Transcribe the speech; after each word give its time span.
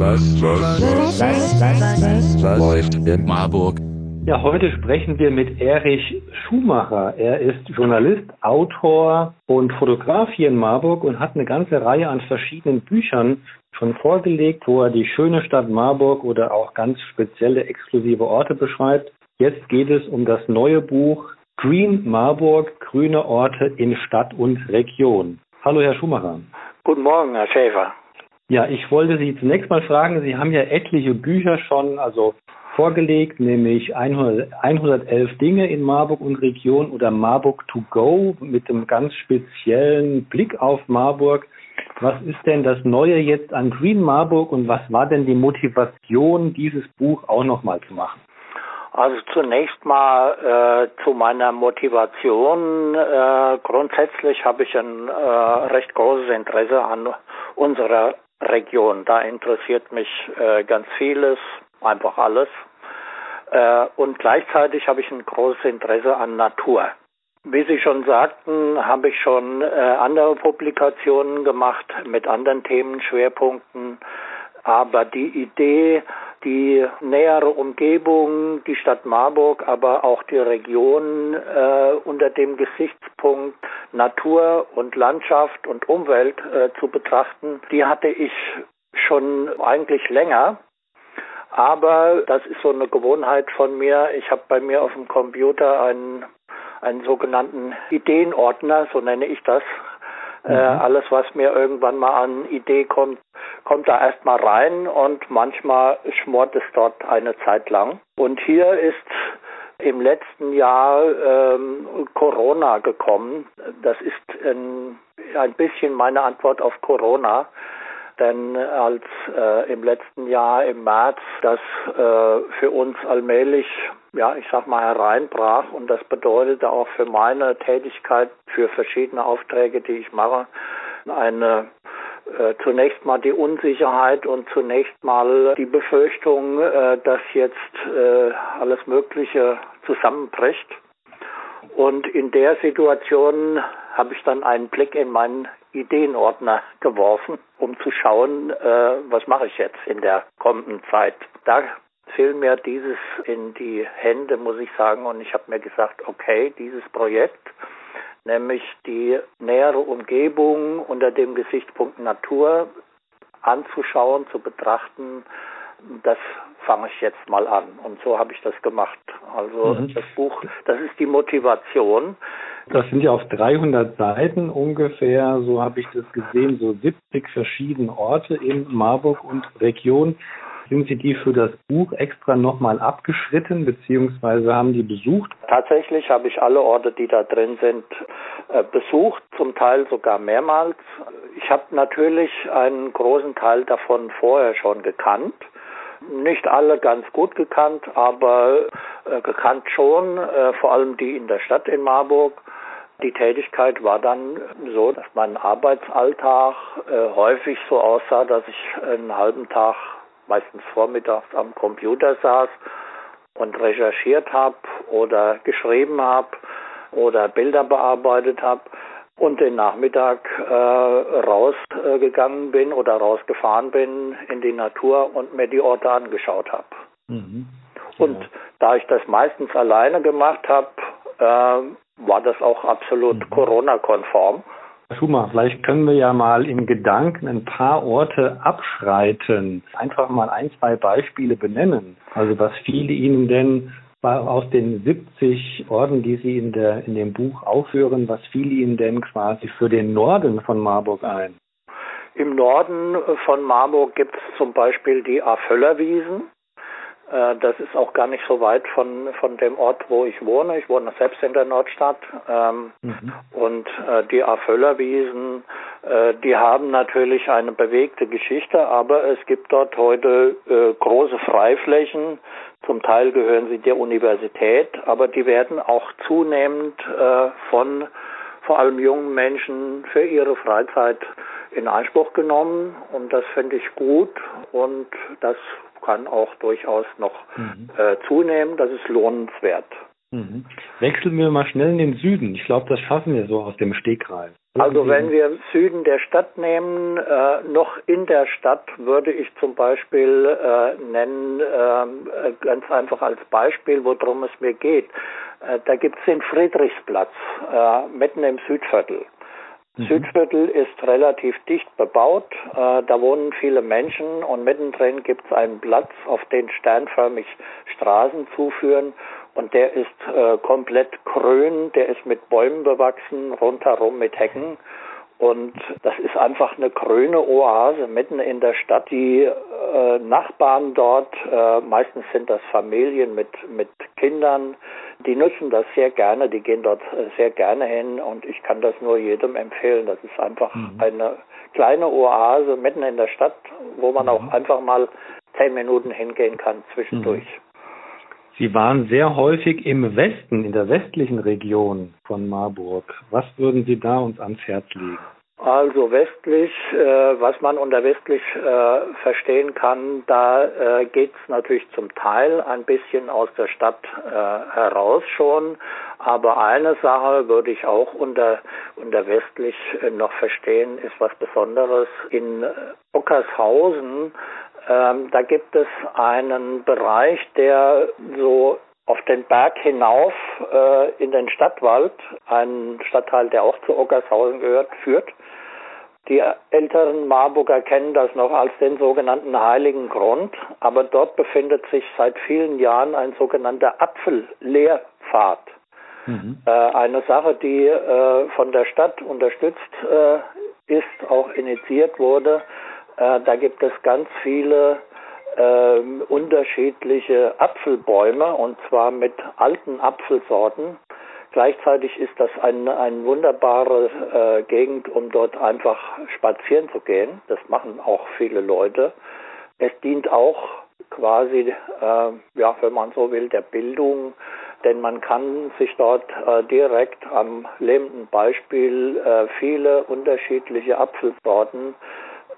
Was, 0.00 0.40
was, 0.40 0.60
was, 0.60 1.20
was, 1.20 1.60
was, 1.60 2.42
was 2.42 2.58
läuft 2.58 2.94
in 2.94 3.26
Marburg? 3.26 3.76
Ja, 4.24 4.40
heute 4.40 4.70
sprechen 4.70 5.18
wir 5.18 5.32
mit 5.32 5.60
Erich 5.60 6.22
Schumacher. 6.44 7.14
Er 7.18 7.40
ist 7.40 7.68
Journalist, 7.68 8.22
Autor 8.40 9.34
und 9.46 9.72
Fotograf 9.74 10.30
hier 10.30 10.48
in 10.48 10.56
Marburg 10.56 11.02
und 11.02 11.18
hat 11.18 11.34
eine 11.34 11.44
ganze 11.44 11.84
Reihe 11.84 12.08
an 12.08 12.20
verschiedenen 12.22 12.80
Büchern 12.80 13.42
schon 13.72 13.94
vorgelegt, 13.96 14.62
wo 14.66 14.84
er 14.84 14.90
die 14.90 15.04
schöne 15.04 15.42
Stadt 15.42 15.68
Marburg 15.68 16.24
oder 16.24 16.54
auch 16.54 16.72
ganz 16.72 16.98
spezielle 17.12 17.64
exklusive 17.64 18.24
Orte 18.24 18.54
beschreibt. 18.54 19.12
Jetzt 19.38 19.68
geht 19.68 19.90
es 19.90 20.06
um 20.06 20.24
das 20.24 20.40
neue 20.48 20.80
Buch 20.80 21.30
Green 21.56 22.08
Marburg, 22.08 22.78
grüne 22.80 23.26
Orte 23.26 23.66
in 23.76 23.96
Stadt 24.06 24.32
und 24.32 24.56
Region. 24.68 25.40
Hallo, 25.62 25.82
Herr 25.82 25.94
Schumacher. 25.94 26.40
Guten 26.84 27.02
Morgen, 27.02 27.34
Herr 27.34 27.48
Schäfer. 27.48 27.92
Ja, 28.50 28.66
ich 28.66 28.90
wollte 28.90 29.16
Sie 29.16 29.38
zunächst 29.38 29.70
mal 29.70 29.82
fragen, 29.82 30.22
Sie 30.22 30.36
haben 30.36 30.50
ja 30.50 30.62
etliche 30.62 31.14
Bücher 31.14 31.56
schon 31.68 32.00
also 32.00 32.34
vorgelegt, 32.74 33.38
nämlich 33.38 33.94
100, 33.94 34.52
111 34.60 35.38
Dinge 35.38 35.70
in 35.70 35.80
Marburg 35.82 36.20
und 36.20 36.34
Region 36.34 36.90
oder 36.90 37.12
Marburg 37.12 37.62
to 37.68 37.84
go 37.90 38.34
mit 38.40 38.68
einem 38.68 38.88
ganz 38.88 39.14
speziellen 39.14 40.24
Blick 40.24 40.60
auf 40.60 40.80
Marburg. 40.88 41.46
Was 42.00 42.20
ist 42.22 42.44
denn 42.44 42.64
das 42.64 42.78
Neue 42.82 43.18
jetzt 43.18 43.54
an 43.54 43.70
Green 43.70 44.02
Marburg 44.02 44.50
und 44.50 44.66
was 44.66 44.80
war 44.88 45.06
denn 45.06 45.26
die 45.26 45.36
Motivation, 45.36 46.52
dieses 46.52 46.82
Buch 46.98 47.22
auch 47.28 47.44
nochmal 47.44 47.78
zu 47.86 47.94
machen? 47.94 48.20
Also 48.92 49.14
zunächst 49.32 49.84
mal 49.84 50.88
äh, 50.90 51.04
zu 51.04 51.12
meiner 51.12 51.52
Motivation. 51.52 52.96
Äh, 52.96 53.58
grundsätzlich 53.62 54.44
habe 54.44 54.64
ich 54.64 54.76
ein 54.76 55.06
äh, 55.06 55.12
recht 55.72 55.94
großes 55.94 56.30
Interesse 56.30 56.82
an 56.82 57.14
unserer 57.54 58.16
Region. 58.40 59.04
Da 59.04 59.20
interessiert 59.20 59.90
mich 59.92 60.08
äh, 60.38 60.64
ganz 60.64 60.86
vieles, 60.98 61.38
einfach 61.80 62.18
alles. 62.18 62.48
Äh, 63.50 63.86
und 63.96 64.18
gleichzeitig 64.18 64.86
habe 64.88 65.00
ich 65.00 65.10
ein 65.10 65.24
großes 65.24 65.64
Interesse 65.64 66.16
an 66.16 66.36
Natur. 66.36 66.88
Wie 67.44 67.64
Sie 67.64 67.78
schon 67.78 68.04
sagten, 68.04 68.84
habe 68.84 69.08
ich 69.08 69.18
schon 69.20 69.62
äh, 69.62 69.64
andere 69.64 70.36
Publikationen 70.36 71.42
gemacht 71.44 71.86
mit 72.04 72.26
anderen 72.26 72.62
Themenschwerpunkten. 72.64 73.98
Aber 74.62 75.06
die 75.06 75.28
Idee, 75.28 76.02
die 76.44 76.86
nähere 77.00 77.50
Umgebung, 77.50 78.64
die 78.64 78.76
Stadt 78.76 79.04
Marburg, 79.04 79.66
aber 79.66 80.04
auch 80.04 80.22
die 80.24 80.38
Region 80.38 81.34
äh, 81.34 81.92
unter 82.04 82.30
dem 82.30 82.56
Gesichtspunkt 82.56 83.56
Natur 83.92 84.66
und 84.74 84.96
Landschaft 84.96 85.66
und 85.66 85.88
Umwelt 85.88 86.36
äh, 86.52 86.70
zu 86.78 86.88
betrachten, 86.88 87.60
die 87.70 87.84
hatte 87.84 88.08
ich 88.08 88.32
schon 88.94 89.48
eigentlich 89.60 90.08
länger. 90.08 90.58
Aber 91.50 92.22
das 92.26 92.44
ist 92.46 92.60
so 92.62 92.70
eine 92.70 92.86
Gewohnheit 92.86 93.50
von 93.52 93.76
mir. 93.76 94.10
Ich 94.16 94.30
habe 94.30 94.42
bei 94.48 94.60
mir 94.60 94.82
auf 94.82 94.92
dem 94.92 95.08
Computer 95.08 95.82
einen, 95.82 96.24
einen 96.80 97.04
sogenannten 97.04 97.74
Ideenordner, 97.90 98.86
so 98.92 99.00
nenne 99.00 99.26
ich 99.26 99.42
das. 99.42 99.62
Äh, 100.44 100.52
mhm. 100.52 100.58
Äh, 100.58 100.60
alles, 100.60 101.04
was 101.10 101.26
mir 101.34 101.52
irgendwann 101.52 101.96
mal 101.96 102.22
an 102.22 102.48
Idee 102.50 102.84
kommt, 102.84 103.18
kommt 103.64 103.88
da 103.88 104.00
erstmal 104.00 104.40
rein 104.40 104.86
und 104.86 105.30
manchmal 105.30 105.98
schmort 106.22 106.54
es 106.54 106.62
dort 106.74 107.04
eine 107.04 107.36
Zeit 107.44 107.68
lang. 107.70 108.00
Und 108.18 108.40
hier 108.40 108.72
ist 108.72 108.96
im 109.78 110.00
letzten 110.00 110.52
Jahr 110.52 111.02
ähm, 111.04 112.08
Corona 112.14 112.78
gekommen. 112.78 113.46
Das 113.82 113.96
ist 114.00 114.44
ein, 114.44 114.98
ein 115.36 115.52
bisschen 115.54 115.94
meine 115.94 116.22
Antwort 116.22 116.60
auf 116.60 116.78
Corona. 116.82 117.46
Denn 118.18 118.54
als 118.56 119.02
äh, 119.34 119.72
im 119.72 119.82
letzten 119.82 120.26
Jahr 120.26 120.64
im 120.66 120.84
März 120.84 121.18
das 121.40 121.58
äh, 121.88 122.40
für 122.58 122.70
uns 122.70 122.96
allmählich, 123.08 123.66
ja, 124.12 124.34
ich 124.36 124.46
sag 124.50 124.66
mal, 124.66 124.82
hereinbrach 124.82 125.72
und 125.72 125.88
das 125.88 126.02
bedeutete 126.04 126.70
auch 126.70 126.88
für 126.96 127.04
meine 127.04 127.56
Tätigkeit, 127.56 128.30
für 128.46 128.68
verschiedene 128.68 129.24
Aufträge, 129.24 129.80
die 129.80 129.98
ich 129.98 130.12
mache, 130.12 130.46
eine 131.06 131.68
äh, 132.38 132.54
zunächst 132.62 133.04
mal 133.04 133.18
die 133.18 133.32
Unsicherheit 133.32 134.26
und 134.26 134.48
zunächst 134.50 134.92
mal 135.02 135.54
die 135.56 135.66
Befürchtung, 135.66 136.60
äh, 136.60 136.98
dass 136.98 137.20
jetzt 137.34 137.56
äh, 137.86 138.32
alles 138.60 138.86
Mögliche 138.86 139.58
zusammenbricht. 139.86 140.68
Und 141.76 142.06
in 142.08 142.30
der 142.30 142.56
Situation 142.56 143.62
habe 143.94 144.14
ich 144.14 144.22
dann 144.24 144.42
einen 144.42 144.68
Blick 144.68 144.94
in 144.94 145.10
meinen 145.10 145.48
Ideenordner 145.72 146.62
geworfen, 146.80 147.38
um 147.58 147.78
zu 147.80 147.90
schauen, 147.90 148.50
äh, 148.50 148.92
was 149.08 149.26
mache 149.26 149.46
ich 149.46 149.58
jetzt 149.58 149.78
in 149.86 150.00
der 150.00 150.24
kommenden 150.38 150.82
Zeit. 150.90 151.14
Da 151.44 151.62
fiel 152.20 152.34
mir 152.34 152.56
dieses 152.56 152.98
in 153.24 153.54
die 153.54 153.86
Hände, 153.96 154.36
muss 154.36 154.58
ich 154.58 154.68
sagen, 154.76 155.06
und 155.06 155.20
ich 155.22 155.32
habe 155.32 155.44
mir 155.46 155.58
gesagt, 155.58 156.06
okay, 156.06 156.52
dieses 156.58 156.82
Projekt, 156.92 157.48
nämlich 158.24 158.62
die 158.86 159.18
nähere 159.38 159.78
Umgebung 159.78 160.80
unter 160.80 161.10
dem 161.10 161.34
Gesichtspunkt 161.34 161.98
Natur 161.98 162.68
anzuschauen, 163.40 164.26
zu 164.30 164.38
betrachten, 164.38 165.24
das 166.02 166.18
fange 166.66 166.88
ich 166.88 167.00
jetzt 167.00 167.26
mal 167.30 167.46
an. 167.46 167.64
Und 167.82 167.98
so 168.04 168.18
habe 168.18 168.34
ich 168.34 168.40
das 168.42 168.52
gemacht. 168.60 168.98
Also 169.34 169.80
mhm. 169.80 169.94
das 169.94 170.04
Buch, 170.14 170.44
das 170.66 170.78
ist 170.78 170.98
die 170.98 171.06
Motivation. 171.06 172.16
Das 172.68 172.86
sind 172.90 173.00
ja 173.00 173.12
auf 173.12 173.26
300 173.30 173.96
Seiten 173.96 174.50
ungefähr, 174.50 175.40
so 175.46 175.62
habe 175.62 175.80
ich 175.80 175.86
das 175.94 176.04
gesehen, 176.12 176.58
so 176.58 176.74
70 176.74 177.26
verschiedene 177.30 177.96
Orte 177.96 178.34
in 178.34 178.66
Marburg 178.68 179.24
und 179.24 179.42
Region. 179.58 180.16
Sind 180.70 180.86
Sie 180.86 180.94
die 180.94 181.16
für 181.16 181.32
das 181.32 181.50
Buch 181.68 181.92
extra 181.94 182.36
nochmal 182.36 182.78
abgeschritten, 182.78 183.64
beziehungsweise 183.64 184.54
haben 184.54 184.72
die 184.72 184.84
besucht? 184.84 185.32
Tatsächlich 185.48 186.08
habe 186.08 186.28
ich 186.28 186.40
alle 186.40 186.60
Orte, 186.60 186.92
die 186.92 187.08
da 187.08 187.24
drin 187.24 187.58
sind, 187.60 187.84
äh, 188.52 188.62
besucht, 188.62 189.20
zum 189.36 189.52
Teil 189.56 189.88
sogar 189.90 190.20
mehrmals. 190.20 190.76
Ich 191.36 191.50
habe 191.50 191.64
natürlich 191.72 192.30
einen 192.54 192.92
großen 192.92 193.34
Teil 193.34 193.64
davon 193.64 194.12
vorher 194.20 194.54
schon 194.54 194.82
gekannt. 194.82 195.34
Nicht 196.08 196.46
alle 196.46 196.78
ganz 196.78 197.04
gut 197.12 197.34
gekannt, 197.34 197.82
aber 197.96 198.66
äh, 199.06 199.20
gekannt 199.22 199.64
schon, 199.74 200.18
äh, 200.18 200.52
vor 200.60 200.72
allem 200.72 200.96
die 200.96 201.16
in 201.16 201.26
der 201.26 201.40
Stadt 201.40 201.66
in 201.66 201.82
Marburg. 201.82 202.40
Die 203.02 203.12
Tätigkeit 203.12 203.82
war 203.82 203.98
dann 203.98 204.40
so, 204.72 204.92
dass 204.92 205.06
mein 205.14 205.36
Arbeitsalltag 205.36 206.54
äh, 206.88 207.16
häufig 207.16 207.58
so 207.68 207.80
aussah, 207.80 208.24
dass 208.24 208.44
ich 208.46 208.84
einen 208.84 209.16
halben 209.16 209.48
Tag 209.48 209.74
meistens 210.30 210.62
vormittags 210.72 211.34
am 211.34 211.54
Computer 211.54 212.16
saß 212.22 212.48
und 213.34 213.60
recherchiert 213.60 214.32
habe 214.32 214.56
oder 214.90 215.38
geschrieben 215.44 216.00
habe 216.00 216.28
oder 216.92 217.28
Bilder 217.28 217.64
bearbeitet 217.64 218.40
habe 218.40 218.62
und 219.18 219.38
den 219.40 219.56
Nachmittag 219.56 220.20
äh, 220.38 220.54
rausgegangen 220.54 222.52
bin 222.52 222.72
oder 222.72 222.96
rausgefahren 222.96 223.70
bin 223.70 224.16
in 224.28 224.40
die 224.40 224.52
Natur 224.52 225.14
und 225.14 225.34
mir 225.34 225.46
die 225.46 225.60
Orte 225.60 225.90
angeschaut 225.90 226.50
habe. 226.50 226.64
Mhm. 227.08 227.46
Und 227.98 228.28
da 228.60 228.76
ich 228.76 228.86
das 228.86 229.02
meistens 229.06 229.54
alleine 229.54 230.00
gemacht 230.00 230.48
habe, 230.48 230.70
äh, 231.18 232.06
war 232.06 232.20
das 232.22 232.40
auch 232.40 232.64
absolut 232.64 233.18
mhm. 233.18 233.30
Corona-konform. 233.30 234.42
Schumacher, 234.98 235.30
vielleicht 235.30 235.62
können 235.62 235.86
wir 235.86 235.94
ja 235.94 236.12
mal 236.12 236.48
in 236.48 236.66
Gedanken 236.66 237.28
ein 237.28 237.44
paar 237.44 237.84
Orte 237.84 238.40
abschreiten. 238.42 239.62
Einfach 239.74 240.08
mal 240.08 240.28
ein, 240.28 240.50
zwei 240.58 240.76
Beispiele 240.76 241.36
benennen. 241.36 241.96
Also 242.14 242.38
was 242.38 242.52
fiel 242.64 242.90
Ihnen 242.90 243.28
denn 243.28 243.72
aus 244.02 244.48
den 244.50 244.82
70 244.82 245.66
Orten, 245.68 246.02
die 246.02 246.16
Sie 246.16 246.38
in, 246.38 246.52
der, 246.52 246.86
in 246.86 246.94
dem 246.94 247.12
Buch 247.12 247.42
aufführen, 247.42 248.08
was 248.08 248.20
fiel 248.32 248.50
Ihnen 248.50 248.76
denn 248.76 249.00
quasi 249.00 249.48
für 249.58 249.68
den 249.68 249.92
Norden 249.92 250.40
von 250.40 250.58
Marburg 250.58 251.04
ein? 251.04 251.34
Im 252.14 252.34
Norden 252.34 252.96
von 253.24 253.42
Marburg 253.42 253.94
gibt 253.94 254.14
es 254.14 254.38
zum 254.38 254.52
Beispiel 254.52 255.02
die 255.04 255.22
Aföllerwiesen. 255.22 256.22
Äh, 257.10 257.36
das 257.36 257.58
ist 257.58 257.74
auch 257.74 257.92
gar 257.92 258.06
nicht 258.06 258.22
so 258.28 258.40
weit 258.40 258.66
von, 258.68 259.08
von 259.18 259.36
dem 259.36 259.58
Ort, 259.58 259.84
wo 259.88 260.04
ich 260.04 260.24
wohne. 260.24 260.58
Ich 260.58 260.68
wohne 260.68 260.92
selbst 260.98 261.22
in 261.22 261.32
der 261.32 261.44
Nordstadt. 261.44 261.98
Ähm, 262.28 262.72
mhm. 262.82 263.12
Und 263.32 263.68
äh, 263.88 264.04
die 264.10 264.22
Aföllerwiesen, 264.22 265.42
äh, 265.82 266.14
die 266.22 266.36
haben 266.36 266.70
natürlich 266.70 267.28
eine 267.28 267.52
bewegte 267.52 268.06
Geschichte, 268.06 268.66
aber 268.66 269.04
es 269.04 269.18
gibt 269.26 269.52
dort 269.52 269.76
heute 269.76 270.36
äh, 270.48 270.74
große 270.78 271.18
Freiflächen. 271.20 272.18
Zum 272.66 272.82
Teil 272.82 273.12
gehören 273.12 273.48
sie 273.48 273.58
der 273.58 273.76
Universität, 273.76 274.68
aber 274.86 275.08
die 275.08 275.26
werden 275.26 275.58
auch 275.58 275.90
zunehmend 276.06 276.78
äh, 276.80 277.30
von 277.48 277.88
vor 278.50 278.58
allem 278.58 278.80
jungen 278.80 279.14
Menschen 279.14 279.84
für 279.92 280.02
ihre 280.02 280.34
Freizeit 280.34 280.98
in 281.52 281.68
Anspruch 281.68 282.12
genommen. 282.14 282.74
Und 282.90 283.12
das 283.12 283.24
finde 283.32 283.54
ich 283.54 283.74
gut 283.76 284.10
und 284.50 284.88
das 285.20 285.36
kann 285.84 286.08
auch 286.08 286.34
durchaus 286.40 286.84
noch 286.98 287.14
mhm. 287.36 287.70
äh, 287.78 287.96
zunehmen. 288.08 288.56
Das 288.56 288.68
ist 288.68 288.88
lohnenswert. 288.88 289.66
Mhm. 290.12 290.44
Wechseln 290.80 291.16
wir 291.18 291.30
mal 291.30 291.46
schnell 291.46 291.70
in 291.70 291.78
den 291.78 291.94
Süden. 291.94 292.34
Ich 292.34 292.44
glaube, 292.44 292.68
das 292.68 292.80
schaffen 292.80 293.14
wir 293.14 293.26
so 293.26 293.42
aus 293.42 293.56
dem 293.58 293.74
Stegreif. 293.74 294.32
Also 294.58 294.88
wenn 294.88 295.10
wir 295.10 295.38
Süden 295.52 295.84
der 295.84 296.00
Stadt 296.00 296.36
nehmen, 296.36 296.96
äh, 296.96 297.42
noch 297.52 297.78
in 297.86 298.06
der 298.06 298.26
Stadt 298.26 298.66
würde 298.78 299.12
ich 299.12 299.28
zum 299.38 299.54
Beispiel 299.54 300.26
äh, 300.26 300.82
nennen, 300.82 301.38
äh, 301.38 302.32
ganz 302.40 302.68
einfach 302.68 303.00
als 303.00 303.20
Beispiel, 303.30 303.84
worum 303.84 304.24
es 304.24 304.30
mir 304.40 304.54
geht. 304.54 304.88
Äh, 305.40 305.60
da 305.64 305.76
gibt 305.76 305.96
es 306.00 306.04
den 306.06 306.20
Friedrichsplatz, 306.22 307.12
äh, 307.52 307.86
mitten 307.96 308.24
im 308.24 308.40
Südviertel. 308.48 309.06
Mhm. 309.76 309.84
Südviertel 309.84 310.48
ist 310.48 310.82
relativ 310.82 311.36
dicht 311.48 311.76
bebaut, 311.76 312.26
äh, 312.52 312.82
da 312.82 313.00
wohnen 313.00 313.32
viele 313.34 313.62
Menschen 313.62 314.24
und 314.24 314.42
mittendrin 314.42 315.04
gibt 315.04 315.24
es 315.24 315.32
einen 315.32 315.60
Platz, 315.60 315.90
auf 316.06 316.24
den 316.26 316.50
sternförmig 316.50 317.26
Straßen 317.76 318.26
zuführen 318.34 318.92
und 319.34 319.52
der 319.54 319.72
ist 319.72 319.86
äh, 320.14 320.38
komplett 320.38 321.04
grün, 321.04 321.72
der 321.74 321.88
ist 321.88 322.04
mit 322.04 322.28
Bäumen 322.28 322.64
bewachsen, 322.64 323.32
rundherum 323.34 323.98
mit 323.98 324.18
Hecken. 324.18 324.58
Und 325.18 325.52
das 325.82 325.92
ist 325.98 326.16
einfach 326.16 326.56
eine 326.56 326.70
grüne 326.70 327.20
Oase 327.20 327.86
mitten 327.86 328.20
in 328.20 328.40
der 328.40 328.54
Stadt. 328.54 328.90
Die 328.90 329.24
äh, 329.24 329.98
Nachbarn 329.98 330.72
dort, 330.72 331.14
äh, 331.30 331.60
meistens 331.60 332.04
sind 332.12 332.30
das 332.30 332.40
Familien 332.50 333.14
mit, 333.14 333.28
mit 333.50 333.68
Kindern, 333.96 334.56
die 335.06 335.14
nutzen 335.14 335.50
das 335.50 335.66
sehr 335.74 335.90
gerne, 335.90 336.30
die 336.30 336.40
gehen 336.40 336.62
dort 336.62 336.80
äh, 336.94 337.10
sehr 337.18 337.30
gerne 337.30 337.66
hin 337.66 338.00
und 338.00 338.24
ich 338.24 338.42
kann 338.42 338.62
das 338.62 338.74
nur 338.80 338.96
jedem 338.96 339.36
empfehlen. 339.36 339.86
Das 339.86 339.98
ist 340.02 340.18
einfach 340.18 340.54
mhm. 340.54 340.78
eine 340.78 341.16
kleine 341.52 341.86
Oase 341.86 342.56
mitten 342.56 342.82
in 342.82 342.96
der 342.96 343.08
Stadt, 343.08 343.36
wo 343.76 343.92
man 343.92 344.04
mhm. 344.04 344.10
auch 344.10 344.32
einfach 344.32 344.60
mal 344.60 344.88
zehn 345.36 345.52
Minuten 345.52 345.90
hingehen 345.90 346.38
kann 346.38 346.62
zwischendurch. 346.72 347.24
Mhm. 347.24 347.49
Sie 348.38 348.54
waren 348.54 348.88
sehr 348.88 349.16
häufig 349.16 349.66
im 349.66 349.96
Westen, 349.96 350.44
in 350.44 350.52
der 350.52 350.68
westlichen 350.68 351.18
Region 351.18 351.94
von 352.04 352.28
Marburg. 352.28 352.84
Was 353.10 353.24
würden 353.36 353.64
Sie 353.64 353.78
da 353.78 353.98
uns 353.98 354.18
ans 354.18 354.40
Herz 354.46 354.66
legen? 354.74 354.98
Also 355.42 355.90
westlich, 355.90 356.52
äh, 356.74 357.18
was 357.18 357.40
man 357.40 357.56
unter 357.56 357.82
westlich 357.82 358.20
äh, 358.36 358.80
verstehen 359.02 359.54
kann, 359.54 360.02
da 360.06 360.44
äh, 360.44 360.84
geht 360.84 361.12
es 361.14 361.28
natürlich 361.28 361.66
zum 361.70 361.94
Teil 361.94 362.42
ein 362.42 362.64
bisschen 362.64 363.08
aus 363.08 363.30
der 363.38 363.46
Stadt 363.46 363.82
äh, 364.06 364.10
heraus 364.10 365.02
schon. 365.16 365.56
Aber 365.98 366.36
eine 366.36 366.76
Sache 366.82 367.26
würde 367.28 367.52
ich 367.52 367.64
auch 367.64 367.94
unter, 367.94 368.40
unter 368.76 369.06
westlich 369.06 369.54
äh, 369.80 369.88
noch 369.88 370.12
verstehen, 370.12 370.76
ist 370.76 370.94
was 370.98 371.14
Besonderes. 371.14 371.88
In 372.10 372.44
Ockershausen 372.92 374.12
ähm, 374.68 375.10
da 375.10 375.22
gibt 375.22 375.54
es 375.54 375.66
einen 375.94 376.64
Bereich, 376.64 377.20
der 377.36 377.88
so 378.16 378.58
auf 378.86 379.00
den 379.02 379.24
Berg 379.24 379.56
hinauf 379.58 380.12
äh, 380.52 380.90
in 381.02 381.12
den 381.12 381.28
Stadtwald, 381.30 381.92
ein 382.26 382.80
Stadtteil, 382.88 383.30
der 383.30 383.44
auch 383.44 383.56
zu 383.66 383.78
Ockershausen 383.78 384.40
gehört, 384.40 384.68
führt. 384.82 385.08
Die 386.08 386.20
älteren 386.50 387.06
Marburger 387.06 387.60
kennen 387.60 387.94
das 387.94 388.12
noch 388.16 388.32
als 388.32 388.50
den 388.58 388.78
sogenannten 388.78 389.38
Heiligen 389.38 389.88
Grund, 389.88 390.34
aber 390.58 390.82
dort 390.82 391.14
befindet 391.14 391.64
sich 391.70 391.84
seit 391.96 392.18
vielen 392.26 392.58
Jahren 392.58 392.96
ein 392.96 393.14
sogenannter 393.16 393.80
Apfellehrpfad. 393.80 395.38
Mhm. 396.06 396.38
Äh, 396.46 396.50
eine 396.50 397.02
Sache, 397.06 397.34
die 397.34 397.66
äh, 397.66 398.28
von 398.30 398.50
der 398.50 398.64
Stadt 398.64 399.00
unterstützt 399.02 399.58
äh, 399.88 400.18
ist, 400.66 401.10
auch 401.10 401.30
initiiert 401.34 401.98
wurde 401.98 402.42
äh, 403.00 403.20
da 403.20 403.36
gibt 403.36 403.62
es 403.62 403.72
ganz 403.82 404.08
viele 404.22 404.78
äh, 405.36 405.78
unterschiedliche 406.08 407.34
Apfelbäume 407.38 408.34
und 408.34 408.58
zwar 408.68 408.90
mit 408.90 409.14
alten 409.36 409.80
Apfelsorten. 409.80 410.76
Gleichzeitig 411.32 411.96
ist 411.98 412.12
das 412.18 412.30
eine 412.42 412.78
ein 412.78 413.04
wunderbare 413.04 413.90
äh, 414.12 414.42
Gegend, 414.42 414.88
um 414.88 415.10
dort 415.10 415.36
einfach 415.36 415.78
spazieren 416.16 416.68
zu 416.70 416.80
gehen. 416.80 417.22
Das 417.28 417.38
machen 417.48 417.80
auch 417.80 418.06
viele 418.18 418.40
Leute. 418.40 418.92
Es 419.58 419.70
dient 419.82 420.10
auch 420.10 420.48
quasi, 420.90 421.54
äh, 421.80 422.12
ja, 422.34 422.56
wenn 422.60 422.72
man 422.72 422.92
so 422.92 423.10
will, 423.10 423.28
der 423.28 423.42
Bildung, 423.42 424.12
denn 424.64 424.80
man 424.80 425.00
kann 425.00 425.52
sich 425.58 425.74
dort 425.78 426.04
äh, 426.26 426.42
direkt 426.44 427.06
am 427.06 427.46
lebenden 427.60 428.08
Beispiel 428.08 428.98
äh, 428.98 429.28
viele 429.38 429.84
unterschiedliche 429.84 430.76
Apfelsorten 430.76 431.74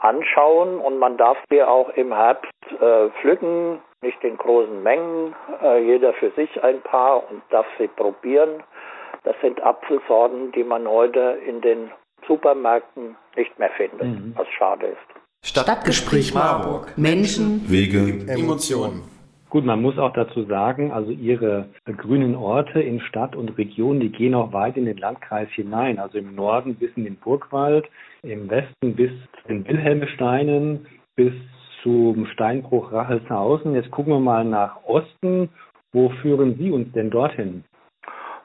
anschauen 0.03 0.79
und 0.79 0.99
man 0.99 1.17
darf 1.17 1.39
sie 1.51 1.63
auch 1.63 1.89
im 1.91 2.13
Herbst 2.13 2.53
äh, 2.81 3.09
pflücken, 3.21 3.81
nicht 4.03 4.23
in 4.25 4.37
großen 4.37 4.83
Mengen, 4.83 5.35
äh, 5.63 5.85
jeder 5.85 6.13
für 6.15 6.31
sich 6.33 6.63
ein 6.63 6.81
paar 6.83 7.29
und 7.31 7.43
darf 7.51 7.67
sie 7.79 7.89
probieren. 7.89 8.63
Das 9.25 9.37
sind 9.41 9.63
Apfelsorten, 9.63 10.51
die 10.53 10.65
man 10.65 10.89
heute 10.89 11.39
in 11.47 11.61
den 11.61 11.91
Supermärkten 12.27 13.17
nicht 13.37 13.57
mehr 13.59 13.71
findet, 13.77 14.03
mhm. 14.03 14.35
was 14.37 14.49
schade 14.49 14.87
ist. 14.87 15.23
Stadtgespräch 15.45 16.35
Marburg. 16.35 16.93
Menschen, 16.97 17.69
Wege, 17.69 18.27
Emotionen. 18.29 19.12
Gut, 19.53 19.67
man 19.67 19.83
muss 19.83 19.99
auch 19.99 20.15
dazu 20.15 20.45
sagen, 20.45 20.93
also 20.93 21.11
Ihre 21.11 21.67
grünen 21.99 22.35
Orte 22.37 22.81
in 22.81 23.01
Stadt 23.01 23.37
und 23.37 23.59
Region, 23.59 24.01
die 24.01 24.09
gehen 24.09 24.35
auch 24.35 24.55
weit 24.55 24.79
in 24.79 24.87
den 24.87 24.97
Landkreis 24.97 25.51
hinein. 25.51 25.99
Also 25.99 26.17
im 26.17 26.35
Norden 26.35 26.75
bis 26.77 26.91
in 26.97 27.05
den 27.05 27.17
Burgwald, 27.17 27.87
im 28.23 28.49
Westen 28.49 28.97
bis 28.97 29.11
zu 29.11 29.49
den 29.49 29.69
Wilhelmsteinen, 29.69 30.87
bis 31.17 31.35
zum 31.83 32.25
Steinbruch 32.33 32.93
Rachelshausen. 32.93 33.75
Jetzt 33.75 33.91
gucken 33.91 34.15
wir 34.15 34.21
mal 34.21 34.43
nach 34.43 34.83
Osten. 34.85 35.51
Wo 35.93 36.09
führen 36.23 36.57
Sie 36.57 36.71
uns 36.71 36.91
denn 36.93 37.11
dorthin? 37.11 37.63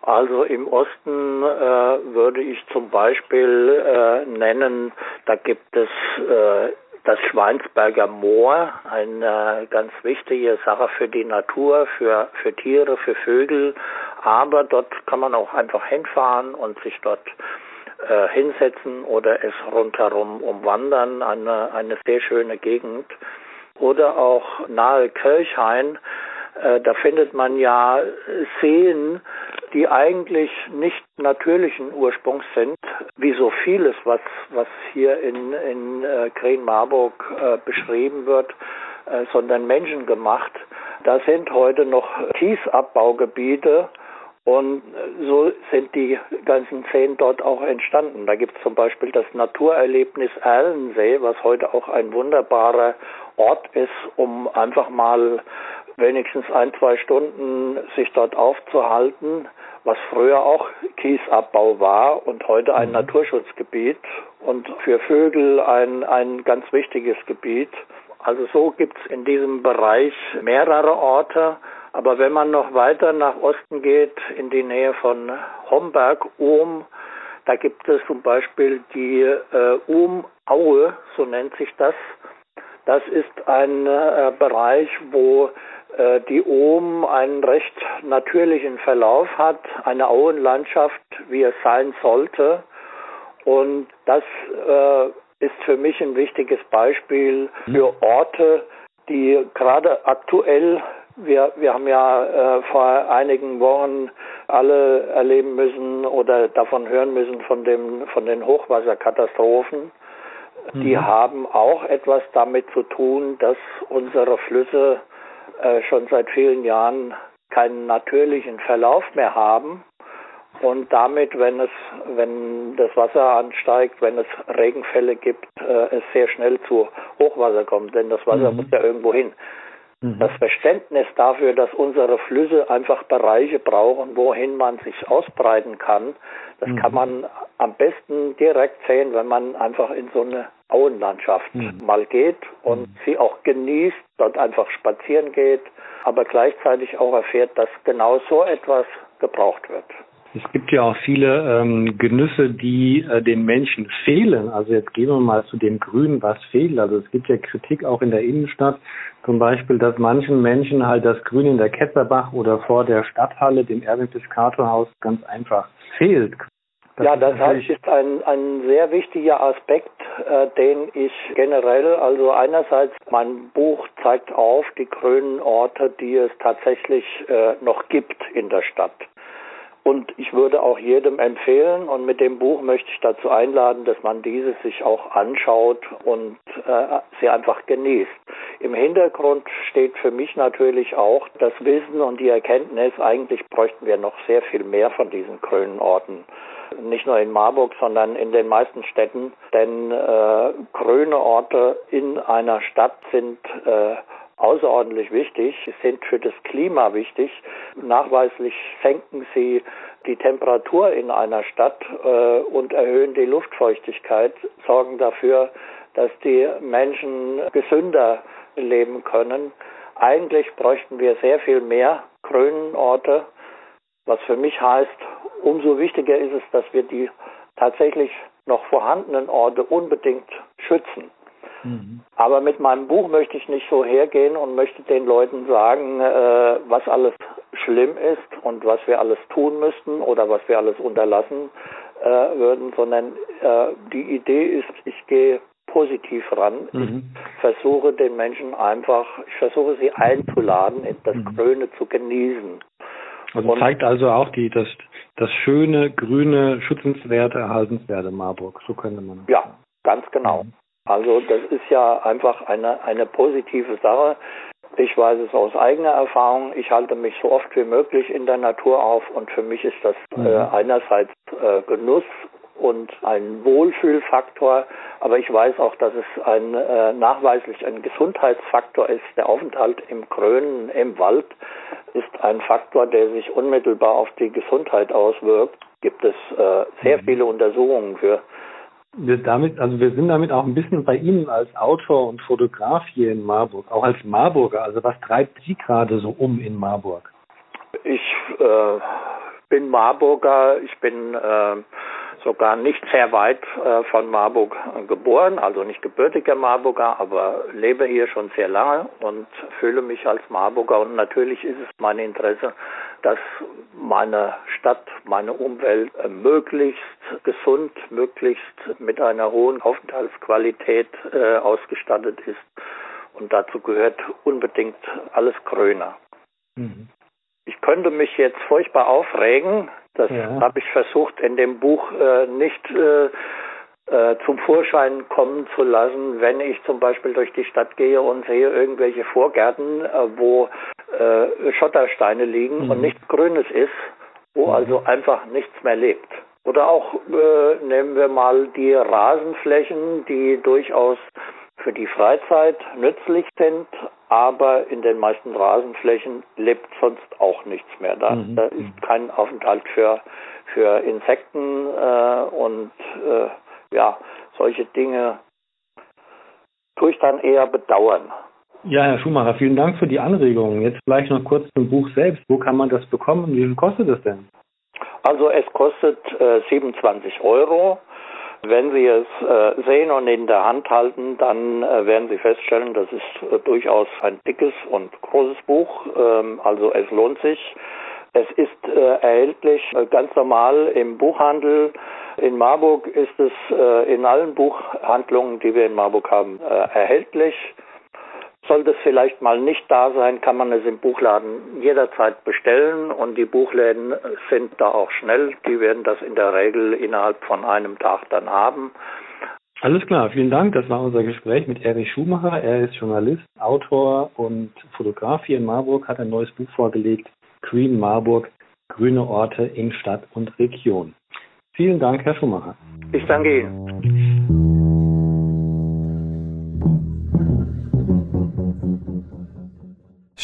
Also 0.02 0.44
im 0.44 0.68
Osten 0.68 1.44
äh, 1.44 2.14
würde 2.14 2.42
ich 2.42 2.58
zum 2.74 2.90
Beispiel 2.90 3.82
äh, 3.86 4.26
nennen, 4.26 4.92
da 5.26 5.36
gibt 5.36 5.74
es 5.74 5.88
äh, 6.20 6.74
das 7.08 7.20
Schweinsberger 7.32 8.08
Moor, 8.08 8.74
eine 8.92 9.66
ganz 9.70 9.94
wichtige 10.04 10.60
Sache 10.66 10.90
für 10.98 11.08
die 11.08 11.24
Natur, 11.24 11.88
für, 11.98 12.28
für 12.42 12.54
Tiere, 12.54 12.98
für 12.98 13.16
Vögel. 13.16 13.74
Aber 14.24 14.66
dort 14.66 14.92
kann 15.06 15.22
man 15.22 15.34
auch 15.34 15.54
einfach 15.54 15.86
hinfahren 15.86 16.54
und 16.54 16.78
sich 16.84 17.00
dort 17.02 17.26
äh, 18.10 18.28
hinsetzen 18.34 19.06
oder 19.06 19.42
es 19.42 19.54
rundherum 19.72 20.42
umwandern. 20.42 21.24
Eine, 21.24 21.74
eine 21.74 21.98
sehr 22.06 22.20
schöne 22.20 22.58
Gegend. 22.58 23.06
Oder 23.80 24.18
auch 24.18 24.68
nahe 24.68 25.08
Kirchhain 25.08 25.98
äh, 26.62 26.82
da 26.82 26.94
findet 26.96 27.34
man 27.34 27.58
ja 27.58 28.00
Seen, 28.60 29.22
die 29.74 29.88
eigentlich 29.88 30.52
nicht 30.74 31.04
natürlichen 31.18 31.94
Ursprungs 31.94 32.46
sind, 32.56 32.78
wie 33.18 33.34
so 33.34 33.52
vieles, 33.64 33.96
was, 34.04 34.22
was 34.50 34.68
hier 34.94 35.20
in, 35.20 35.54
in 35.54 36.04
äh, 36.04 36.30
Kreen-Marburg 36.36 37.14
äh, 37.40 37.58
beschrieben 37.66 38.26
wird, 38.26 38.52
äh, 39.06 39.26
sondern 39.34 39.68
menschengemacht. 39.68 40.54
Da 41.04 41.20
sind 41.26 41.52
heute 41.52 41.86
noch 41.86 42.08
Kiesabbaugebiete 42.34 43.90
und 44.48 44.82
so 45.28 45.52
sind 45.72 45.94
die 45.94 46.18
ganzen 46.46 46.86
Seen 46.94 47.18
dort 47.18 47.42
auch 47.42 47.62
entstanden. 47.62 48.26
Da 48.26 48.36
gibt 48.36 48.56
es 48.56 48.64
zum 48.64 48.76
Beispiel 48.76 49.12
das 49.12 49.26
Naturerlebnis 49.34 50.32
Erlensee, 50.42 51.20
was 51.20 51.36
heute 51.44 51.74
auch 51.74 51.90
ein 51.90 52.14
wunderbarer 52.14 52.96
Ort 53.36 53.68
ist, 53.76 53.90
um 54.16 54.48
einfach 54.48 54.88
mal 54.88 55.42
wenigstens 55.98 56.50
ein, 56.52 56.72
zwei 56.80 56.96
Stunden 56.98 57.78
sich 57.96 58.12
dort 58.14 58.36
aufzuhalten, 58.36 59.48
was 59.84 59.98
früher 60.10 60.40
auch 60.40 60.68
Kiesabbau 60.98 61.80
war 61.80 62.26
und 62.28 62.48
heute 62.48 62.76
ein 62.76 62.90
mhm. 62.90 62.94
Naturschutzgebiet 62.94 64.00
und 64.40 64.68
für 64.84 65.00
Vögel 65.00 65.60
ein, 65.60 66.04
ein 66.04 66.44
ganz 66.44 66.72
wichtiges 66.72 67.18
Gebiet. 67.26 67.70
Also 68.20 68.48
so 68.54 68.72
gibt 68.72 68.98
es 68.98 69.12
in 69.12 69.26
diesem 69.26 69.64
Bereich 69.64 70.14
mehrere 70.42 70.96
Orte. 70.96 71.58
Aber 71.94 72.20
wenn 72.20 72.32
man 72.32 72.52
noch 72.52 72.74
weiter 72.74 73.14
nach 73.14 73.42
Osten 73.42 73.82
geht, 73.82 74.16
in 74.36 74.50
die 74.50 74.64
Nähe 74.64 74.94
von 74.96 75.32
Homberg, 75.72 76.26
Ohm, 76.38 76.86
da 77.46 77.56
gibt 77.56 77.88
es 77.88 78.02
zum 78.06 78.22
Beispiel 78.22 78.84
die 78.94 79.22
äh, 79.22 79.80
Ohm-Aue, 79.88 80.94
so 81.16 81.26
nennt 81.26 81.56
sich 81.56 81.74
das. 81.78 81.96
Das 82.86 83.02
ist 83.08 83.48
ein 83.48 83.88
äh, 83.88 84.32
Bereich, 84.38 84.90
wo 85.12 85.50
die 86.30 86.44
Ohm 86.44 87.06
einen 87.06 87.44
recht 87.44 87.74
natürlichen 88.04 88.78
Verlauf 88.80 89.28
hat, 89.38 89.60
eine 89.84 90.08
Auenlandschaft, 90.08 91.02
wie 91.30 91.44
es 91.44 91.56
sein 91.64 91.94
sollte. 92.02 92.64
Und 93.46 93.88
das 94.06 94.24
äh, 94.68 95.08
ist 95.40 95.56
für 95.66 95.78
mich 95.78 96.02
ein 96.02 96.16
wichtiges 96.16 96.60
Beispiel 96.70 97.50
für 97.66 97.94
Orte, 98.02 98.64
die 99.08 99.46
gerade 99.54 100.06
aktuell, 100.06 100.82
wir, 101.16 101.54
wir 101.56 101.74
haben 101.74 101.88
ja 101.88 102.58
äh, 102.58 102.62
vor 102.64 103.10
einigen 103.10 103.60
Wochen 103.60 104.10
alle 104.48 105.08
erleben 105.08 105.56
müssen 105.56 106.06
oder 106.06 106.48
davon 106.50 106.88
hören 106.90 107.14
müssen 107.14 107.42
von, 107.42 107.64
dem, 107.64 108.08
von 108.08 108.26
den 108.26 108.46
Hochwasserkatastrophen. 108.46 109.92
Mhm. 110.74 110.82
Die 110.82 110.98
haben 110.98 111.46
auch 111.46 111.86
etwas 111.86 112.24
damit 112.34 112.66
zu 112.74 112.84
tun, 112.84 113.38
dass 113.40 113.58
unsere 113.90 114.38
Flüsse 114.40 115.00
äh, 115.62 115.82
schon 115.84 116.08
seit 116.10 116.30
vielen 116.30 116.64
Jahren 116.64 117.14
keinen 117.50 117.88
natürlichen 117.88 118.60
Verlauf 118.60 119.04
mehr 119.16 119.34
haben 119.36 119.84
und 120.62 120.92
damit, 120.92 121.38
wenn 121.38 121.60
es, 121.60 121.70
wenn 122.16 122.76
das 122.78 122.96
Wasser 122.96 123.38
ansteigt, 123.38 124.02
wenn 124.02 124.18
es 124.18 124.26
Regenfälle 124.48 125.16
gibt, 125.16 125.46
äh, 125.60 125.96
es 125.96 126.04
sehr 126.14 126.28
schnell 126.30 126.60
zu 126.68 126.88
Hochwasser 127.20 127.66
kommt, 127.66 127.94
denn 127.94 128.10
das 128.10 128.26
Wasser 128.26 128.52
mhm. 128.52 128.58
muss 128.58 128.66
ja 128.72 128.82
irgendwo 128.82 129.14
hin. 129.14 129.34
Mhm. 130.02 130.20
Das 130.20 130.32
Verständnis 130.38 131.08
dafür, 131.16 131.54
dass 131.54 131.74
unsere 131.74 132.18
Flüsse 132.20 132.70
einfach 132.70 133.04
Bereiche 133.04 133.60
brauchen, 133.60 134.16
wohin 134.16 134.58
man 134.58 134.80
sich 134.80 135.08
ausbreiten 135.08 135.78
kann, 135.78 136.16
das 136.60 136.70
mhm. 136.70 136.76
kann 136.78 136.94
man 136.94 137.26
am 137.58 137.74
besten 137.76 138.36
direkt 138.38 138.86
sehen, 138.88 139.14
wenn 139.14 139.28
man 139.28 139.56
einfach 139.56 139.92
in 139.92 140.10
so 140.14 140.22
eine 140.22 140.48
Auenlandschaft 140.70 141.54
mhm. 141.56 141.82
mal 141.86 142.06
geht 142.06 142.38
und 142.64 142.82
mhm. 142.82 142.96
sie 143.06 143.18
auch 143.18 143.42
genießt, 143.44 143.96
dort 144.18 144.38
einfach 144.38 144.70
spazieren 144.72 145.32
geht, 145.32 145.62
aber 146.04 146.26
gleichzeitig 146.26 146.98
auch 146.98 147.14
erfährt, 147.14 147.52
dass 147.58 147.70
genau 147.84 148.20
so 148.30 148.44
etwas 148.44 148.86
gebraucht 149.20 149.70
wird. 149.70 149.86
Es 150.36 150.52
gibt 150.52 150.72
ja 150.72 150.84
auch 150.84 150.98
viele 150.98 151.62
ähm, 151.62 151.98
Genüsse, 151.98 152.50
die 152.50 153.06
äh, 153.10 153.22
den 153.22 153.46
Menschen 153.46 153.90
fehlen. 154.04 154.50
Also 154.50 154.74
jetzt 154.74 154.94
gehen 154.94 155.08
wir 155.08 155.20
mal 155.20 155.46
zu 155.46 155.58
dem 155.58 155.80
Grün, 155.80 156.22
was 156.22 156.38
fehlt. 156.52 156.78
Also 156.78 156.98
es 156.98 157.10
gibt 157.12 157.28
ja 157.30 157.38
Kritik 157.38 157.84
auch 157.84 158.02
in 158.02 158.12
der 158.12 158.22
Innenstadt, 158.22 158.80
zum 159.26 159.40
Beispiel, 159.40 159.78
dass 159.78 159.98
manchen 159.98 160.42
Menschen 160.42 160.86
halt 160.86 161.06
das 161.06 161.22
Grün 161.24 161.48
in 161.48 161.58
der 161.58 161.70
Ketzerbach 161.70 162.34
oder 162.34 162.60
vor 162.60 162.86
der 162.86 163.04
Stadthalle, 163.06 163.64
dem 163.64 163.84
Erwin 163.84 164.10
Piscator 164.10 164.68
Haus, 164.70 164.90
ganz 165.00 165.24
einfach 165.24 165.70
fehlt. 165.98 166.36
Das 166.98 167.06
ja, 167.06 167.16
das 167.16 167.36
ist 167.70 167.88
ein, 167.88 168.24
ein 168.24 168.64
sehr 168.66 168.90
wichtiger 168.90 169.40
Aspekt, 169.40 169.92
äh, 170.28 170.48
den 170.58 170.90
ich 170.96 171.12
generell, 171.36 171.94
also 171.94 172.32
einerseits 172.32 172.94
mein 173.12 173.50
Buch 173.54 173.88
zeigt 174.02 174.34
auf 174.34 174.66
die 174.80 174.90
grünen 174.90 175.40
Orte, 175.40 175.92
die 176.00 176.16
es 176.16 176.32
tatsächlich 176.40 177.06
äh, 177.30 177.54
noch 177.62 177.88
gibt 177.90 178.18
in 178.34 178.50
der 178.50 178.64
Stadt. 178.64 178.96
Und 179.84 180.12
ich 180.18 180.34
würde 180.34 180.62
auch 180.62 180.80
jedem 180.80 181.20
empfehlen 181.20 181.88
und 181.88 182.08
mit 182.08 182.20
dem 182.20 182.40
Buch 182.40 182.62
möchte 182.62 182.90
ich 182.92 183.00
dazu 183.00 183.30
einladen, 183.30 183.86
dass 183.86 184.02
man 184.02 184.24
dieses 184.24 184.60
sich 184.64 184.84
auch 184.84 185.12
anschaut 185.12 185.86
und 186.04 186.40
äh, 186.66 187.00
sie 187.22 187.30
einfach 187.30 187.64
genießt. 187.68 188.10
Im 188.60 188.74
Hintergrund 188.74 189.48
steht 189.70 189.96
für 190.00 190.10
mich 190.10 190.36
natürlich 190.36 190.96
auch 190.96 191.30
das 191.38 191.54
Wissen 191.60 192.02
und 192.02 192.20
die 192.20 192.30
Erkenntnis, 192.30 192.92
eigentlich 193.00 193.48
bräuchten 193.50 193.86
wir 193.86 193.98
noch 193.98 194.16
sehr 194.26 194.42
viel 194.42 194.64
mehr 194.64 194.90
von 194.90 195.12
diesen 195.12 195.40
grünen 195.42 195.80
Orten. 195.80 196.26
Nicht 196.82 197.06
nur 197.06 197.20
in 197.20 197.32
Marburg, 197.32 197.74
sondern 197.80 198.16
in 198.16 198.32
den 198.32 198.48
meisten 198.48 198.84
Städten. 198.84 199.34
Denn 199.54 199.92
äh, 199.92 200.54
grüne 200.74 201.18
Orte 201.18 201.80
in 201.90 202.18
einer 202.20 202.62
Stadt 202.62 202.98
sind 203.12 203.40
äh, 203.66 203.96
außerordentlich 204.38 205.12
wichtig, 205.12 205.56
sind 205.82 206.04
für 206.06 206.20
das 206.20 206.34
Klima 206.44 206.94
wichtig. 206.94 207.32
Nachweislich 207.76 208.54
senken 208.84 209.26
sie 209.34 209.64
die 210.06 210.16
Temperatur 210.16 210.92
in 210.92 211.12
einer 211.12 211.44
Stadt 211.44 211.84
äh, 212.04 212.40
und 212.40 212.72
erhöhen 212.72 213.14
die 213.14 213.26
Luftfeuchtigkeit, 213.26 214.34
sorgen 214.66 214.98
dafür, 214.98 215.50
dass 215.96 216.12
die 216.24 216.48
Menschen 216.62 217.42
gesünder 217.52 218.22
leben 218.56 219.04
können. 219.04 219.52
Eigentlich 219.96 220.56
bräuchten 220.56 221.00
wir 221.00 221.16
sehr 221.22 221.40
viel 221.40 221.60
mehr 221.60 222.04
grünen 222.22 222.76
Orte, 222.76 223.26
was 224.06 224.20
für 224.22 224.38
mich 224.38 224.60
heißt, 224.62 224.90
umso 225.48 225.78
wichtiger 225.78 226.18
ist 226.18 226.34
es, 226.34 226.44
dass 226.52 226.66
wir 226.74 226.84
die 226.84 227.10
tatsächlich 227.56 228.12
noch 228.46 228.64
vorhandenen 228.66 229.30
Orte 229.30 229.64
unbedingt 229.64 230.30
schützen. 230.58 231.12
Mhm. 231.64 232.02
Aber 232.16 232.42
mit 232.42 232.60
meinem 232.60 232.88
Buch 232.88 233.08
möchte 233.10 233.38
ich 233.38 233.48
nicht 233.50 233.66
so 233.70 233.84
hergehen 233.84 234.36
und 234.36 234.56
möchte 234.56 234.82
den 234.84 235.06
Leuten 235.06 235.48
sagen, 235.48 236.00
äh, 236.00 236.60
was 236.68 236.88
alles 236.88 237.14
schlimm 237.54 237.98
ist 237.98 238.44
und 238.44 238.64
was 238.66 238.80
wir 238.86 239.00
alles 239.00 239.18
tun 239.30 239.60
müssten 239.60 240.02
oder 240.02 240.30
was 240.30 240.42
wir 240.48 240.58
alles 240.58 240.78
unterlassen 240.80 241.50
äh, 242.04 242.08
würden, 242.38 242.74
sondern 242.76 243.14
äh, 243.42 243.68
die 243.92 244.16
Idee 244.16 244.60
ist, 244.60 244.74
ich 244.86 245.08
gehe 245.08 245.42
positiv 245.68 246.24
ran. 246.32 246.70
Mhm. 246.72 247.04
Ich 247.36 247.42
versuche 247.42 247.94
den 247.94 248.16
Menschen 248.16 248.54
einfach, 248.54 249.06
ich 249.28 249.34
versuche 249.36 249.78
sie 249.80 249.92
einzuladen, 249.92 250.86
das 251.04 251.16
mhm. 251.16 251.36
Grüne 251.36 251.70
zu 251.78 251.86
genießen. 251.86 252.60
Also 253.34 253.52
und 253.52 253.60
zeigt 253.60 253.84
also 253.84 254.10
auch 254.10 254.30
die, 254.30 254.50
das, 254.50 254.68
das 255.18 255.32
schöne, 255.44 255.92
grüne, 255.92 256.62
schützenswerte, 256.62 257.40
erhaltenswerte 257.40 258.12
Marburg. 258.12 258.62
So 258.68 258.74
könnte 258.74 259.02
man. 259.02 259.26
Ja, 259.28 259.56
ganz 259.84 260.06
genau. 260.12 260.44
Mhm. 260.44 260.54
Also 260.86 261.20
das 261.22 261.42
ist 261.50 261.70
ja 261.70 262.00
einfach 262.04 262.44
eine, 262.44 262.82
eine 262.84 263.06
positive 263.06 263.78
Sache. 263.82 264.16
Ich 264.78 264.96
weiß 264.98 265.20
es 265.20 265.34
aus 265.34 265.56
eigener 265.56 265.90
Erfahrung. 265.90 266.54
Ich 266.56 266.72
halte 266.72 266.96
mich 266.96 267.14
so 267.22 267.32
oft 267.32 267.54
wie 267.56 267.64
möglich 267.64 268.10
in 268.10 268.26
der 268.26 268.38
Natur 268.38 268.82
auf 268.82 269.04
und 269.10 269.30
für 269.32 269.42
mich 269.42 269.64
ist 269.66 269.78
das 269.84 269.96
äh, 270.16 270.20
mhm. 270.20 270.54
einerseits 270.54 271.12
äh, 271.42 271.62
Genuss 271.64 272.04
und 272.60 272.92
ein 273.04 273.44
Wohlfühlfaktor, 273.44 274.66
aber 275.00 275.20
ich 275.20 275.32
weiß 275.32 275.60
auch, 275.60 275.76
dass 275.76 275.94
es 275.94 276.24
ein 276.24 276.54
äh, 276.54 276.94
nachweislich 276.94 277.66
ein 277.66 277.82
Gesundheitsfaktor 277.82 278.90
ist. 278.90 279.04
Der 279.16 279.30
Aufenthalt 279.30 279.82
im 279.90 280.10
Krönen 280.10 280.70
im 280.70 280.98
Wald 280.98 281.28
ist 281.98 282.24
ein 282.24 282.42
Faktor, 282.42 282.88
der 282.88 283.10
sich 283.12 283.30
unmittelbar 283.32 283.94
auf 283.94 284.10
die 284.20 284.30
Gesundheit 284.30 284.92
auswirkt. 284.92 285.58
Gibt 285.82 286.04
es 286.04 286.16
äh, 286.38 286.66
sehr 286.84 286.98
mhm. 286.98 287.06
viele 287.06 287.26
Untersuchungen 287.26 287.98
für 287.98 288.22
wir 289.00 289.18
damit, 289.18 289.60
also 289.60 289.80
wir 289.80 289.92
sind 289.92 290.08
damit 290.08 290.32
auch 290.32 290.44
ein 290.44 290.56
bisschen 290.56 290.84
bei 290.84 290.96
Ihnen 290.96 291.30
als 291.30 291.56
Autor 291.56 292.08
und 292.08 292.20
Fotograf 292.22 292.84
hier 292.94 293.12
in 293.12 293.24
Marburg, 293.24 293.72
auch 293.72 293.84
als 293.84 294.04
Marburger. 294.04 294.64
Also 294.64 294.84
was 294.84 295.00
treibt 295.02 295.40
Sie 295.46 295.56
gerade 295.56 296.00
so 296.00 296.16
um 296.18 296.40
in 296.40 296.56
Marburg? 296.56 297.12
Ich 297.84 298.02
äh, 298.40 298.80
bin 299.50 299.70
Marburger, 299.70 300.60
ich 300.64 300.76
bin 300.80 301.14
äh, 301.14 301.58
sogar 302.28 302.58
nicht 302.58 302.84
sehr 302.92 303.10
weit 303.14 303.40
äh, 303.64 303.84
von 303.86 304.12
Marburg 304.12 304.54
geboren, 304.90 305.40
also 305.40 305.64
nicht 305.64 305.82
gebürtiger 305.82 306.36
Marburger, 306.36 307.00
aber 307.00 307.46
lebe 307.54 307.86
hier 307.86 308.08
schon 308.10 308.30
sehr 308.36 308.50
lange 308.50 308.90
und 309.00 309.28
fühle 309.62 309.82
mich 309.82 310.06
als 310.06 310.22
Marburger. 310.28 310.82
Und 310.82 310.96
natürlich 310.96 311.42
ist 311.46 311.56
es 311.58 311.70
mein 311.80 312.00
Interesse, 312.00 312.52
dass 313.02 313.18
meine 313.74 314.36
Stadt, 314.58 314.86
meine 315.06 315.32
Umwelt 315.32 315.90
äh, 316.04 316.10
möglichst 316.10 316.82
gesund, 317.24 317.72
möglichst 317.92 318.80
mit 318.80 319.00
einer 319.00 319.32
hohen 319.32 319.62
Aufenthaltsqualität 319.62 320.90
äh, 321.14 321.38
ausgestattet 321.38 322.20
ist. 322.26 322.46
Und 323.14 323.32
dazu 323.32 323.62
gehört 323.62 324.00
unbedingt 324.26 324.76
alles 325.14 325.36
Grüner. 325.46 325.96
Mhm. 326.58 326.90
Ich 327.46 327.62
könnte 327.62 327.90
mich 327.90 328.18
jetzt 328.18 328.40
furchtbar 328.50 328.88
aufregen. 328.88 329.70
Das 329.98 330.10
ja. 330.12 330.40
habe 330.40 330.60
ich 330.60 330.66
versucht 330.72 331.20
in 331.20 331.36
dem 331.36 331.60
Buch 331.60 331.92
äh, 331.92 332.28
nicht 332.28 332.72
äh, 332.72 333.10
äh, 333.88 334.16
zum 334.26 334.38
Vorschein 334.40 335.08
kommen 335.10 335.48
zu 335.56 335.64
lassen, 335.64 336.20
wenn 336.22 336.40
ich 336.40 336.62
zum 336.66 336.80
Beispiel 336.80 337.14
durch 337.14 337.32
die 337.34 337.46
Stadt 337.46 337.76
gehe 337.78 338.02
und 338.02 338.26
sehe 338.26 338.50
irgendwelche 338.50 339.04
Vorgärten, 339.06 339.86
äh, 339.86 339.90
wo 340.18 340.50
äh, 340.98 341.52
Schottersteine 341.54 342.26
liegen 342.26 342.66
mhm. 342.66 342.72
und 342.72 342.82
nichts 342.82 343.08
Grünes 343.08 343.50
ist, 343.52 343.72
wo 344.36 344.48
mhm. 344.48 344.54
also 344.54 344.84
einfach 344.86 345.26
nichts 345.28 345.64
mehr 345.64 345.76
lebt. 345.76 346.08
Oder 346.44 346.68
auch 346.68 346.94
äh, 346.94 347.66
nehmen 347.66 347.96
wir 347.96 348.08
mal 348.08 348.48
die 348.56 348.74
Rasenflächen, 348.74 350.06
die 350.06 350.40
durchaus 350.44 350.98
für 351.58 351.74
die 351.74 351.88
Freizeit 351.88 352.58
nützlich 352.78 353.26
sind, 353.38 353.68
aber 354.10 354.68
in 354.68 354.82
den 354.82 354.98
meisten 354.98 355.36
Rasenflächen 355.36 356.24
lebt 356.38 356.68
sonst 356.80 357.20
auch 357.20 357.44
nichts 357.46 357.70
mehr. 357.80 357.96
Da, 357.96 358.16
mhm. 358.16 358.36
da 358.36 358.46
ist 358.46 358.82
kein 358.82 359.12
Aufenthalt 359.12 359.64
für, 359.74 360.00
für 360.54 360.80
Insekten 360.80 361.68
äh, 361.68 362.36
und 362.36 362.72
äh, 363.06 363.76
ja, 363.76 363.98
solche 364.38 364.66
Dinge 364.66 365.20
tue 366.78 366.92
ich 366.92 367.00
dann 367.00 367.20
eher 367.20 367.48
bedauern. 367.48 368.12
Ja, 368.64 368.84
Herr 368.84 369.00
Schumacher, 369.00 369.36
vielen 369.36 369.56
Dank 369.56 369.78
für 369.78 369.88
die 369.88 370.00
Anregungen. 370.00 370.62
Jetzt 370.62 370.80
vielleicht 370.84 371.10
noch 371.10 371.24
kurz 371.24 371.48
zum 371.56 371.70
Buch 371.70 371.90
selbst. 371.96 372.24
Wo 372.28 372.38
kann 372.38 372.58
man 372.58 372.70
das 372.70 372.86
bekommen 372.88 373.26
und 373.26 373.32
wie 373.32 373.46
viel 373.46 373.56
kostet 373.56 373.88
es 373.88 374.02
denn? 374.04 374.28
Also 375.04 375.30
es 375.30 375.46
kostet 375.54 376.00
äh, 376.20 376.42
27 376.50 377.22
Euro. 377.22 377.80
Wenn 378.44 378.72
Sie 378.72 378.86
es 378.86 379.08
äh, 379.22 379.62
sehen 379.64 379.92
und 379.92 380.08
in 380.08 380.28
der 380.28 380.44
Hand 380.44 380.70
halten, 380.70 381.18
dann 381.18 381.64
äh, 381.64 381.86
werden 381.86 382.10
Sie 382.10 382.18
feststellen, 382.18 382.74
das 382.74 382.88
ist 382.92 383.32
äh, 383.32 383.40
durchaus 383.40 383.88
ein 384.02 384.20
dickes 384.28 384.54
und 384.70 384.90
großes 385.02 385.38
Buch. 385.48 385.86
Ähm, 385.96 386.40
also 386.44 386.72
es 386.74 386.90
lohnt 386.92 387.20
sich. 387.20 387.56
Es 388.14 388.30
ist 388.32 388.68
äh, 388.68 388.80
erhältlich 388.80 389.62
äh, 389.74 389.86
ganz 389.88 390.16
normal 390.16 390.72
im 390.76 390.98
Buchhandel. 390.98 391.74
In 392.18 392.38
Marburg 392.38 392.88
ist 392.88 393.20
es 393.20 393.32
äh, 393.52 393.94
in 393.94 394.06
allen 394.06 394.34
Buchhandlungen, 394.34 395.40
die 395.40 395.54
wir 395.54 395.66
in 395.66 395.76
Marburg 395.76 396.10
haben, 396.10 396.40
erhältlich. 396.40 397.36
Sollte 398.48 398.72
es 398.72 398.78
vielleicht 398.84 399.22
mal 399.22 399.40
nicht 399.40 399.64
da 399.68 399.92
sein, 399.92 400.22
kann 400.22 400.38
man 400.38 400.52
es 400.52 400.66
im 400.66 400.78
Buchladen 400.78 401.62
jederzeit 401.62 402.24
bestellen 402.24 402.92
und 402.92 403.18
die 403.18 403.26
Buchläden 403.26 403.94
sind 404.30 404.52
da 404.58 404.70
auch 404.70 404.90
schnell. 404.92 405.36
Die 405.46 405.60
werden 405.60 405.84
das 405.84 406.02
in 406.02 406.16
der 406.16 406.34
Regel 406.34 406.74
innerhalb 406.74 407.24
von 407.26 407.44
einem 407.44 407.78
Tag 407.80 408.10
dann 408.10 408.30
haben. 408.30 408.72
Alles 409.62 409.86
klar, 409.88 410.10
vielen 410.12 410.30
Dank. 410.30 410.54
Das 410.54 410.70
war 410.70 410.82
unser 410.82 411.04
Gespräch 411.04 411.48
mit 411.48 411.66
Erich 411.66 411.92
Schumacher. 411.92 412.42
Er 412.42 412.62
ist 412.66 412.76
Journalist, 412.76 413.24
Autor 413.40 414.12
und 414.16 414.52
Fotograf 414.76 415.26
hier 415.26 415.38
in 415.38 415.46
Marburg, 415.46 415.88
hat 415.88 416.00
ein 416.00 416.10
neues 416.10 416.32
Buch 416.32 416.50
vorgelegt. 416.56 417.10
Green 417.42 417.80
Marburg, 417.80 418.30
grüne 418.70 419.02
Orte 419.02 419.44
in 419.44 419.72
Stadt 419.74 420.04
und 420.14 420.38
Region. 420.38 420.94
Vielen 421.56 421.80
Dank, 421.80 422.06
Herr 422.06 422.16
Schumacher. 422.16 422.56
Ich 422.92 423.04
danke 423.08 423.42
Ihnen. 423.42 423.97